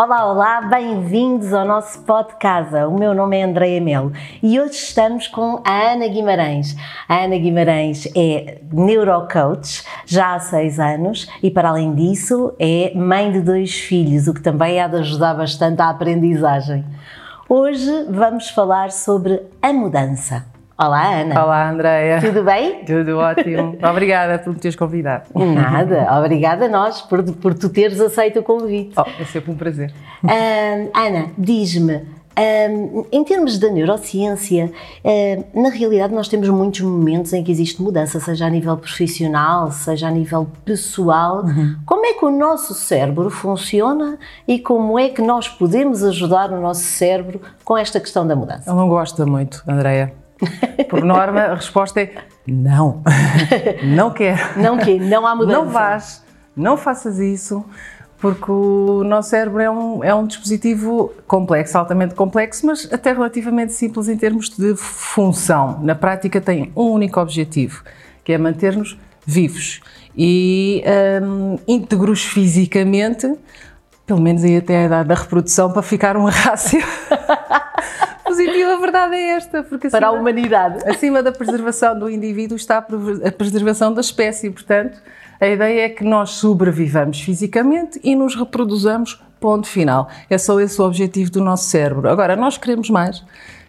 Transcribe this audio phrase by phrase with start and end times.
[0.00, 2.72] Olá, olá, bem-vindos ao nosso podcast.
[2.84, 6.76] O meu nome é Andreia Melo e hoje estamos com a Ana Guimarães.
[7.08, 13.32] A Ana Guimarães é neurocoach já há seis anos e, para além disso, é mãe
[13.32, 16.84] de dois filhos, o que também há de ajudar bastante à aprendizagem.
[17.48, 20.57] Hoje vamos falar sobre a mudança.
[20.80, 21.44] Olá, Ana.
[21.44, 22.20] Olá, Andréia.
[22.20, 22.84] Tudo bem?
[22.84, 23.76] Tudo ótimo.
[23.82, 25.24] Obrigada por me teres convidado.
[25.34, 28.92] Nada, obrigada a nós por, por tu teres aceito o convite.
[28.96, 29.92] Oh, é sempre um prazer.
[30.22, 32.06] Um, Ana, diz-me,
[32.38, 34.70] um, em termos da neurociência,
[35.04, 39.72] um, na realidade nós temos muitos momentos em que existe mudança, seja a nível profissional,
[39.72, 41.44] seja a nível pessoal.
[41.44, 41.74] Uhum.
[41.84, 44.16] Como é que o nosso cérebro funciona
[44.46, 48.70] e como é que nós podemos ajudar o nosso cérebro com esta questão da mudança?
[48.70, 50.27] Ele não gosta muito, Andréia.
[50.88, 52.14] Por norma, a resposta é
[52.46, 53.02] não.
[53.82, 54.56] Não quer.
[54.56, 55.58] Não quer, não há mudança.
[55.58, 56.24] Não vás,
[56.56, 57.64] não faças isso,
[58.18, 63.72] porque o nosso cérebro é um, é um dispositivo complexo, altamente complexo, mas até relativamente
[63.72, 65.80] simples em termos de função.
[65.82, 67.82] Na prática, tem um único objetivo,
[68.24, 69.80] que é manter-nos vivos
[70.20, 70.82] e
[71.22, 73.32] um, íntegros fisicamente,
[74.08, 76.80] pelo menos aí até a idade da reprodução, para ficar um rácio.
[78.24, 79.62] positivo, a verdade é esta.
[79.62, 80.88] Porque acima, Para a humanidade.
[80.88, 84.50] Acima da preservação do indivíduo está a preservação da espécie.
[84.50, 84.98] Portanto,
[85.38, 90.08] a ideia é que nós sobrevivamos fisicamente e nos reproduzamos, ponto final.
[90.30, 92.08] É só esse o objetivo do nosso cérebro.
[92.08, 93.22] Agora, nós queremos mais.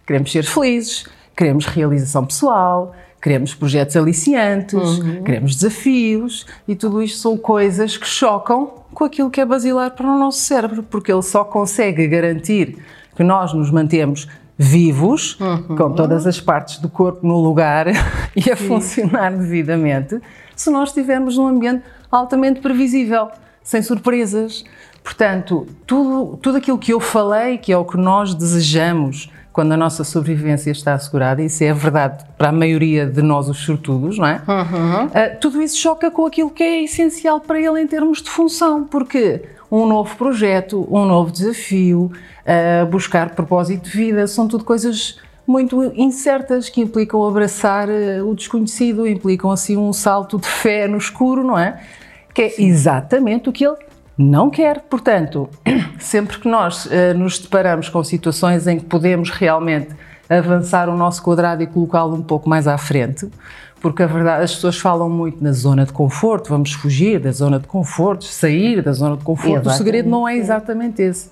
[0.08, 5.23] Queremos ser felizes, queremos realização pessoal, queremos projetos aliciantes, uhum.
[5.23, 10.08] queremos desafios e tudo isto são coisas que chocam com aquilo que é basilar para
[10.08, 12.78] o nosso cérebro, porque ele só consegue garantir
[13.16, 15.76] que nós nos mantemos vivos, uhum.
[15.76, 17.88] com todas as partes do corpo no lugar
[18.36, 18.67] e a Sim.
[18.67, 20.20] funcionar devidamente,
[20.56, 23.30] se nós estivermos num ambiente altamente previsível,
[23.64, 24.66] sem surpresas.
[25.04, 29.77] Portanto, tudo, tudo aquilo que eu falei, que é o que nós desejamos quando a
[29.77, 34.25] nossa sobrevivência está assegurada, isso é verdade para a maioria de nós, os sortudos, não
[34.25, 34.42] é?
[34.47, 35.08] Uhum.
[35.08, 38.86] Uh, tudo isso choca com aquilo que é essencial para ele em termos de função,
[38.86, 45.19] porque um novo projeto, um novo desafio, uh, buscar propósito de vida, são tudo coisas
[45.45, 50.98] muito incertas que implicam abraçar uh, o desconhecido, implicam assim um salto de fé no
[50.98, 51.81] escuro, não é?
[52.33, 53.75] Que é exatamente o que ele
[54.23, 54.81] não quer.
[54.81, 55.49] Portanto,
[55.97, 59.89] sempre que nós uh, nos deparamos com situações em que podemos realmente
[60.30, 63.27] avançar o nosso quadrado e colocá-lo um pouco mais à frente,
[63.81, 67.59] porque a verdade, as pessoas falam muito na zona de conforto, vamos fugir da zona
[67.59, 69.53] de conforto, sair da zona de conforto.
[69.53, 69.75] Exatamente.
[69.75, 71.30] O segredo não é exatamente esse.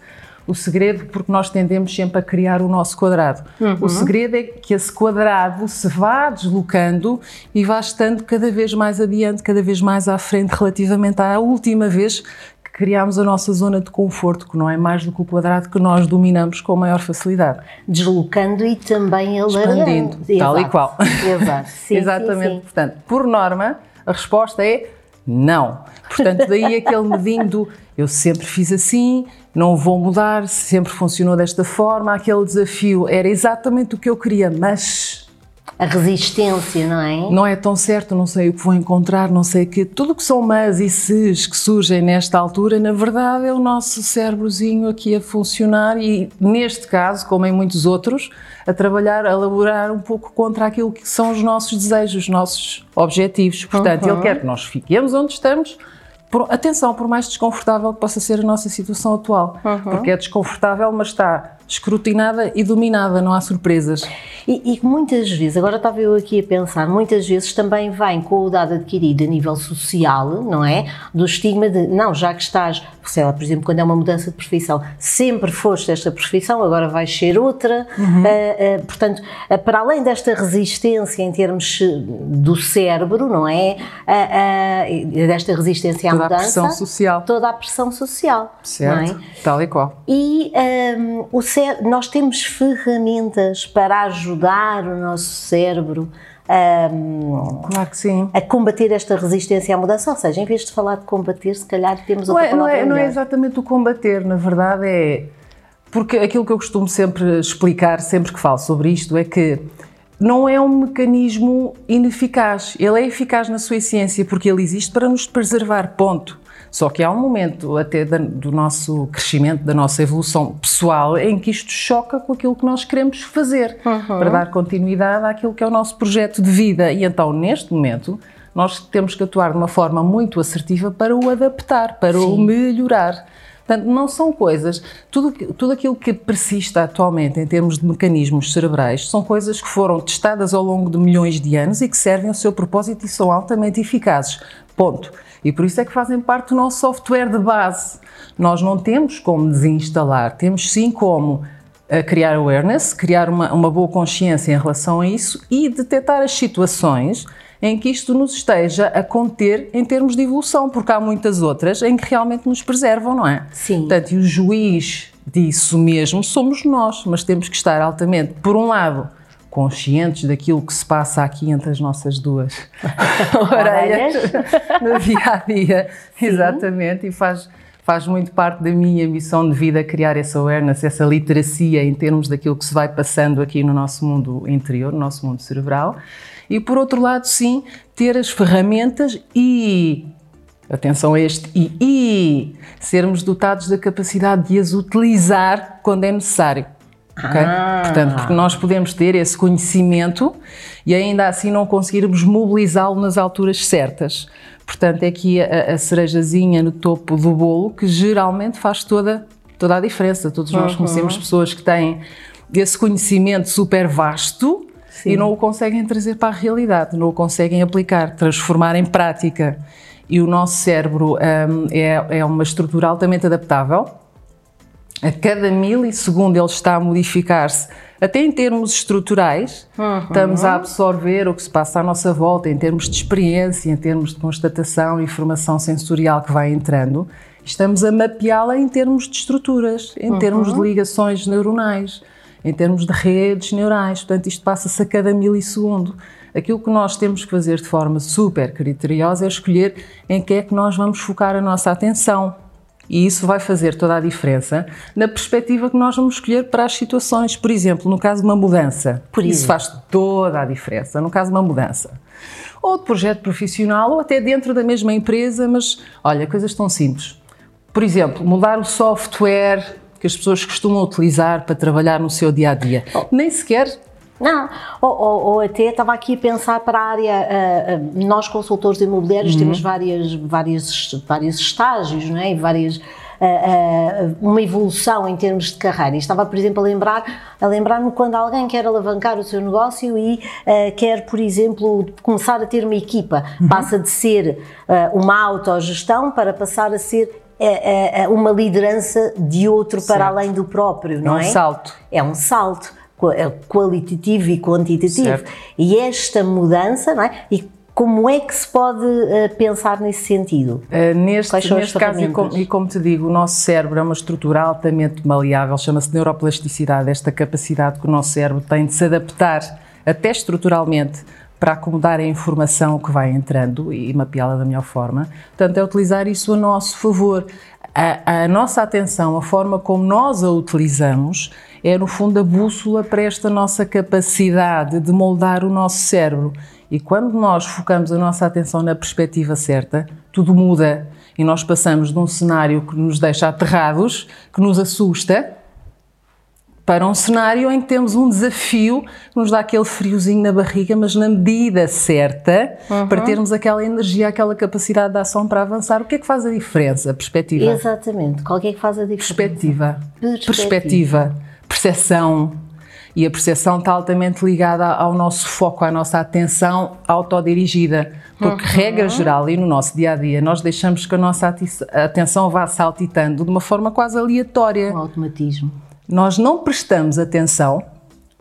[0.47, 3.43] O segredo, porque nós tendemos sempre a criar o nosso quadrado.
[3.59, 3.77] Uhum.
[3.81, 7.19] O segredo é que esse quadrado se vá deslocando
[7.53, 11.89] e vá estando cada vez mais adiante, cada vez mais à frente, relativamente à última
[11.89, 12.23] vez
[12.77, 15.79] criámos a nossa zona de conforto, que não é mais do que o quadrado que
[15.79, 17.59] nós dominamos com maior facilidade.
[17.87, 19.79] Deslocando e também alargando.
[19.79, 20.37] Expandindo, Exato.
[20.37, 20.97] tal e qual.
[21.25, 21.69] Exato.
[21.73, 22.49] Sim, Exatamente.
[22.49, 22.61] Sim, sim.
[22.61, 24.91] Portanto, por norma, a resposta é
[25.25, 25.79] não.
[26.07, 27.67] Portanto, daí aquele medinho do
[27.97, 33.95] eu sempre fiz assim, não vou mudar, sempre funcionou desta forma, aquele desafio era exatamente
[33.95, 35.26] o que eu queria, mas
[35.79, 37.31] a resistência, não é?
[37.31, 39.85] Não é tão certo, não sei o que vou encontrar, não sei que.
[39.85, 44.01] Tudo que são mas e ses que surgem nesta altura, na verdade, é o nosso
[44.01, 48.29] cérebrozinho aqui a funcionar e, neste caso, como em muitos outros,
[48.65, 52.85] a trabalhar, a elaborar um pouco contra aquilo que são os nossos desejos, os nossos
[52.95, 53.65] objetivos.
[53.65, 54.13] Portanto, uhum.
[54.13, 55.77] ele quer que nós fiquemos onde estamos.
[56.29, 59.79] Por, atenção, por mais desconfortável que possa ser a nossa situação atual, uhum.
[59.79, 64.03] porque é desconfortável, mas está escrutinada e dominada, não há surpresas.
[64.47, 68.45] E, e, muitas vezes, agora estava eu aqui a pensar, muitas vezes também vem com
[68.45, 70.85] o dado adquirido a nível social, não é?
[71.13, 74.31] Do estigma de, não, já que estás, sei lá, por exemplo, quando é uma mudança
[74.31, 77.85] de profissão, sempre foste esta profissão, agora vais ser outra.
[77.97, 78.21] Uhum.
[78.21, 83.75] Uh, uh, portanto, uh, para além desta resistência em termos do cérebro, não é?
[85.27, 86.53] desta resistência à toda mudança.
[86.53, 87.21] Toda a pressão social.
[87.23, 88.57] Toda a pressão social.
[88.63, 89.41] Certo, é?
[89.43, 90.01] tal e qual.
[90.07, 90.53] E
[90.97, 91.41] um, o
[91.81, 96.11] nós temos ferramentas para ajudar o nosso cérebro
[96.47, 96.89] a,
[97.69, 98.29] claro que sim.
[98.33, 100.09] a combater esta resistência à mudança.
[100.09, 102.73] Ou seja, em vez de falar de combater, se calhar temos outra não é, palavra
[102.73, 105.25] não é, não é exatamente o combater, na verdade é...
[105.89, 109.59] Porque aquilo que eu costumo sempre explicar, sempre que falo sobre isto, é que
[110.19, 112.75] não é um mecanismo ineficaz.
[112.77, 116.37] Ele é eficaz na sua essência porque ele existe para nos preservar, ponto.
[116.69, 121.51] Só que há um momento até do nosso crescimento, da nossa evolução pessoal, em que
[121.51, 124.19] isto choca com aquilo que nós queremos fazer, uhum.
[124.19, 126.91] para dar continuidade àquilo que é o nosso projeto de vida.
[126.91, 128.19] E então, neste momento,
[128.53, 132.25] nós temos que atuar de uma forma muito assertiva para o adaptar, para Sim.
[132.25, 133.25] o melhorar.
[133.67, 134.81] Portanto, não são coisas.
[135.11, 139.99] Tudo, tudo aquilo que persiste atualmente em termos de mecanismos cerebrais são coisas que foram
[139.99, 143.29] testadas ao longo de milhões de anos e que servem ao seu propósito e são
[143.29, 144.39] altamente eficazes.
[144.77, 145.11] Ponto.
[145.43, 147.99] E por isso é que fazem parte do nosso software de base.
[148.37, 151.33] Nós não temos como desinstalar, temos sim como
[151.89, 156.31] uh, criar awareness, criar uma, uma boa consciência em relação a isso e detectar as
[156.31, 157.25] situações
[157.59, 161.81] em que isto nos esteja a conter em termos de evolução, porque há muitas outras
[161.81, 163.47] em que realmente nos preservam, não é?
[163.51, 163.79] Sim.
[163.79, 168.67] Portanto, e o juiz disso mesmo somos nós, mas temos que estar altamente, por um
[168.67, 169.09] lado,
[169.57, 172.69] conscientes daquilo que se passa aqui entre as nossas duas
[173.51, 174.13] orelhas
[174.79, 175.89] no dia a dia,
[176.21, 177.49] exatamente, e faz
[177.81, 182.27] faz muito parte da minha missão de vida criar essa awareness, essa literacia em termos
[182.27, 185.95] daquilo que se vai passando aqui no nosso mundo interior, no nosso mundo cerebral.
[186.49, 187.63] E por outro lado, sim,
[187.95, 190.05] ter as ferramentas e
[190.69, 196.76] atenção a este e, e sermos dotados da capacidade de as utilizar quando é necessário.
[197.17, 197.41] Okay?
[197.41, 197.81] Ah.
[197.83, 200.35] Portanto, porque nós podemos ter esse conhecimento
[200.85, 204.27] e ainda assim não conseguirmos mobilizá-lo nas alturas certas.
[204.65, 209.25] Portanto, é aqui a, a, cerejazinha no topo do bolo que geralmente faz toda,
[209.57, 210.29] toda a diferença.
[210.29, 210.79] Todos nós uhum.
[210.79, 212.01] conhecemos pessoas que têm
[212.53, 215.11] esse conhecimento super vasto Sim.
[215.11, 219.57] e não o conseguem trazer para a realidade, não o conseguem aplicar, transformar em prática.
[220.09, 223.85] E o nosso cérebro um, é, é uma estrutura altamente adaptável.
[225.01, 227.67] A cada milissegundo ele está a modificar-se
[227.99, 229.99] até em termos estruturais, uhum.
[229.99, 233.75] estamos a absorver o que se passa à nossa volta, em termos de experiência, em
[233.75, 237.07] termos de constatação, informação sensorial que vai entrando,
[237.43, 240.19] estamos a mapeá-la em termos de estruturas, em uhum.
[240.19, 242.03] termos de ligações neuronais,
[242.45, 244.03] em termos de redes neurais.
[244.03, 245.95] Portanto, isto passa-se a cada milissegundo.
[246.35, 249.73] Aquilo que nós temos que fazer de forma super criteriosa é escolher
[250.07, 252.35] em que é que nós vamos focar a nossa atenção
[252.89, 256.73] e isso vai fazer toda a diferença na perspectiva que nós vamos escolher para as
[256.73, 257.35] situações.
[257.35, 261.01] Por exemplo, no caso de uma mudança, Por isso faz toda a diferença.
[261.01, 261.99] No caso de uma mudança,
[262.61, 267.21] ou de projeto profissional, ou até dentro da mesma empresa, mas olha, coisas tão simples.
[267.73, 272.51] Por exemplo, mudar o software que as pessoas costumam utilizar para trabalhar no seu dia
[272.51, 272.85] a dia.
[272.93, 273.05] Oh.
[273.11, 273.67] Nem sequer
[274.19, 274.49] não,
[274.81, 278.81] ou, ou, ou, até estava aqui a pensar para a área, uh, uh, nós consultores
[278.81, 279.39] imobiliários uhum.
[279.39, 282.33] temos várias, várias, vários estágios, não é?
[282.33, 285.95] várias, uh, uma evolução em termos de carreira.
[285.95, 287.03] E estava, por exemplo, a lembrar
[287.39, 290.19] a lembrar-me quando alguém quer alavancar o seu negócio e
[290.75, 293.47] quer, por exemplo, começar a ter uma equipa, uhum.
[293.47, 294.43] passa de ser
[294.91, 297.21] uma autogestão para passar a ser
[298.09, 299.95] uma liderança de outro certo.
[299.95, 301.25] para além do próprio, não é?
[301.25, 301.73] É um salto.
[301.91, 302.73] É um salto.
[303.13, 305.07] É qualitativo e quantitativo.
[305.07, 305.31] Certo.
[305.57, 307.25] E esta mudança, não é?
[307.29, 307.47] E
[307.77, 310.63] como é que se pode uh, pensar nesse sentido?
[310.71, 313.93] Uh, neste neste caso, e como, e como, te digo, o nosso cérebro é uma
[313.93, 319.41] estrutura altamente maleável, chama-se neuroplasticidade, esta capacidade que o nosso cérebro tem de se adaptar,
[319.85, 321.05] até estruturalmente,
[321.39, 325.07] para acomodar a informação que vai entrando e mapeá-la da melhor forma.
[325.37, 327.27] Portanto, é utilizar isso a nosso favor.
[327.75, 331.31] A, a nossa atenção, a forma como nós a utilizamos,
[331.63, 336.33] é, no fundo, a bússola para esta nossa capacidade de moldar o nosso cérebro.
[336.69, 340.87] E quando nós focamos a nossa atenção na perspectiva certa, tudo muda
[341.17, 345.33] e nós passamos de um cenário que nos deixa aterrados, que nos assusta,
[346.63, 350.75] para um cenário em que temos um desafio que nos dá aquele friozinho na barriga,
[350.75, 352.87] mas na medida certa, uhum.
[352.89, 355.81] para termos aquela energia, aquela capacidade de ação para avançar.
[355.81, 356.93] O que é que faz a diferença?
[356.93, 357.45] Perspectiva.
[357.45, 358.21] Exatamente.
[358.21, 359.13] Qual é que faz a diferença?
[359.13, 359.79] Perspectiva.
[360.01, 360.25] Perspectiva.
[360.25, 361.26] perspectiva
[361.61, 362.33] percepção.
[362.95, 367.93] E a percepção está altamente ligada ao nosso foco, à nossa atenção autodirigida.
[368.17, 368.51] Porque, uhum.
[368.51, 371.27] regra geral, e no nosso dia a dia, nós deixamos que a nossa
[371.71, 374.73] atenção vá saltitando de uma forma quase aleatória.
[374.73, 375.51] Um automatismo.
[375.87, 377.61] Nós não prestamos atenção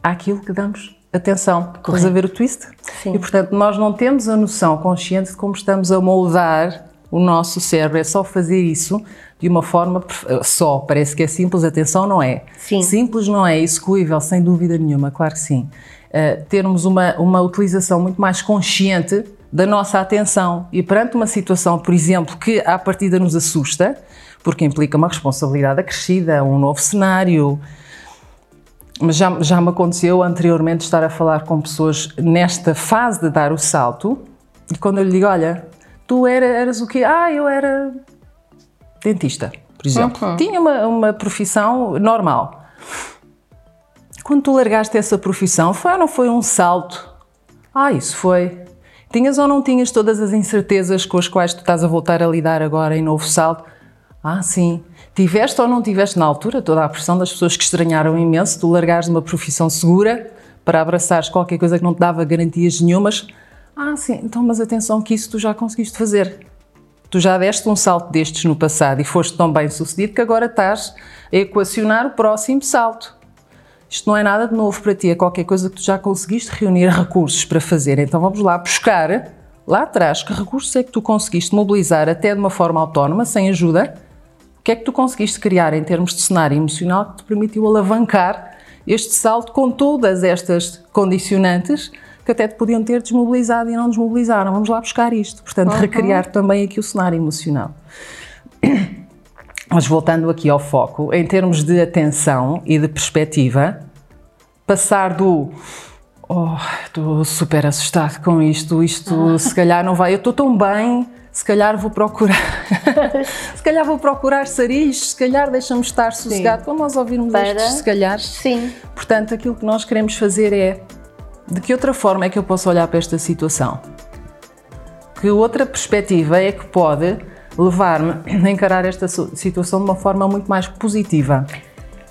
[0.02, 1.72] àquilo que damos atenção.
[1.78, 2.66] Estás a ver o twist?
[3.02, 3.14] Sim.
[3.14, 7.58] E, portanto, nós não temos a noção consciente de como estamos a moldar o nosso
[7.58, 7.96] cérebro.
[7.96, 9.02] É só fazer isso
[9.38, 10.04] de uma forma
[10.42, 10.78] só.
[10.78, 12.44] Parece que é simples, atenção, não é.
[12.58, 12.82] Sim.
[12.82, 15.68] Simples não é, execuível, sem dúvida nenhuma, claro que sim.
[16.08, 21.78] Uh, termos uma, uma utilização muito mais consciente da nossa atenção e perante uma situação,
[21.78, 23.98] por exemplo, que à partida nos assusta,
[24.42, 27.60] porque implica uma responsabilidade acrescida, um novo cenário.
[29.00, 33.52] Mas já, já me aconteceu anteriormente estar a falar com pessoas nesta fase de dar
[33.52, 34.18] o salto
[34.72, 35.66] e quando eu lhe digo, olha,
[36.06, 37.04] tu era, eras o quê?
[37.04, 37.92] Ah, eu era
[39.02, 40.28] dentista, por exemplo.
[40.28, 40.36] Uhum.
[40.36, 42.64] Tinha uma, uma profissão normal.
[44.22, 47.08] Quando tu largaste essa profissão, foi ou não foi um salto?
[47.74, 48.60] Ah, isso foi.
[49.12, 52.26] Tinhas ou não tinhas todas as incertezas com as quais tu estás a voltar a
[52.26, 53.64] lidar agora em novo salto?
[54.22, 54.82] Ah, sim.
[55.14, 58.68] Tiveste ou não tiveste na altura toda a pressão das pessoas que estranharam imenso tu
[58.68, 60.32] largares uma profissão segura
[60.64, 63.28] para abraçares qualquer coisa que não te dava garantias nenhumas.
[63.76, 66.44] Ah, sim, então, mas atenção que isso tu já conseguiste fazer.
[67.10, 70.46] Tu já deste um salto destes no passado e foste tão bem sucedido que agora
[70.46, 70.94] estás
[71.32, 73.16] a equacionar o próximo salto.
[73.88, 76.50] Isto não é nada de novo para ti, é qualquer coisa que tu já conseguiste
[76.52, 77.98] reunir recursos para fazer.
[77.98, 79.32] Então vamos lá buscar
[79.66, 83.48] lá atrás que recursos é que tu conseguiste mobilizar até de uma forma autónoma, sem
[83.48, 83.94] ajuda.
[84.58, 87.66] O que é que tu conseguiste criar em termos de cenário emocional que te permitiu
[87.66, 91.92] alavancar este salto com todas estas condicionantes
[92.26, 94.52] que até te podiam ter desmobilizado e não desmobilizaram.
[94.52, 95.44] Vamos lá buscar isto.
[95.44, 95.78] Portanto, uhum.
[95.78, 97.70] recriar também aqui o cenário emocional.
[99.70, 103.80] Mas voltando aqui ao foco, em termos de atenção e de perspectiva,
[104.66, 105.52] passar do
[106.28, 109.38] oh, estou super assustado com isto, isto ah.
[109.38, 112.66] se calhar não vai, eu estou tão bem, se calhar vou procurar,
[113.54, 117.52] se calhar vou procurar sarilhos, se calhar deixa-me estar sossegado, quando nós ouvirmos Para...
[117.52, 118.18] estes se calhar.
[118.18, 118.72] Sim.
[118.94, 120.80] Portanto, aquilo que nós queremos fazer é
[121.48, 123.80] de que outra forma é que eu posso olhar para esta situação?
[125.20, 127.18] Que outra perspectiva é que pode
[127.58, 128.14] levar-me
[128.46, 131.46] a encarar esta situação de uma forma muito mais positiva?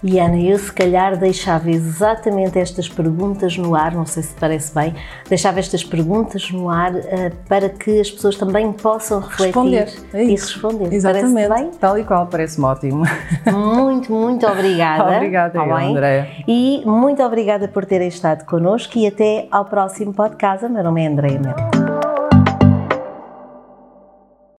[0.08, 4.72] E Ana, eu se calhar deixava exatamente estas perguntas no ar, não sei se parece
[4.72, 4.94] bem,
[5.28, 7.02] deixava estas perguntas no ar uh,
[7.50, 10.94] para que as pessoas também possam refletir responder, é e responder.
[10.94, 11.72] Exatamente, parece bem?
[11.80, 13.04] tal e qual, parece-me ótimo.
[13.52, 15.10] Muito, muito obrigada.
[15.18, 16.28] obrigada, eu, Andréia.
[16.48, 20.68] E muito obrigada por terem estado connosco e até ao próximo podcast.
[20.68, 21.95] Meu nome é Andréia Melo.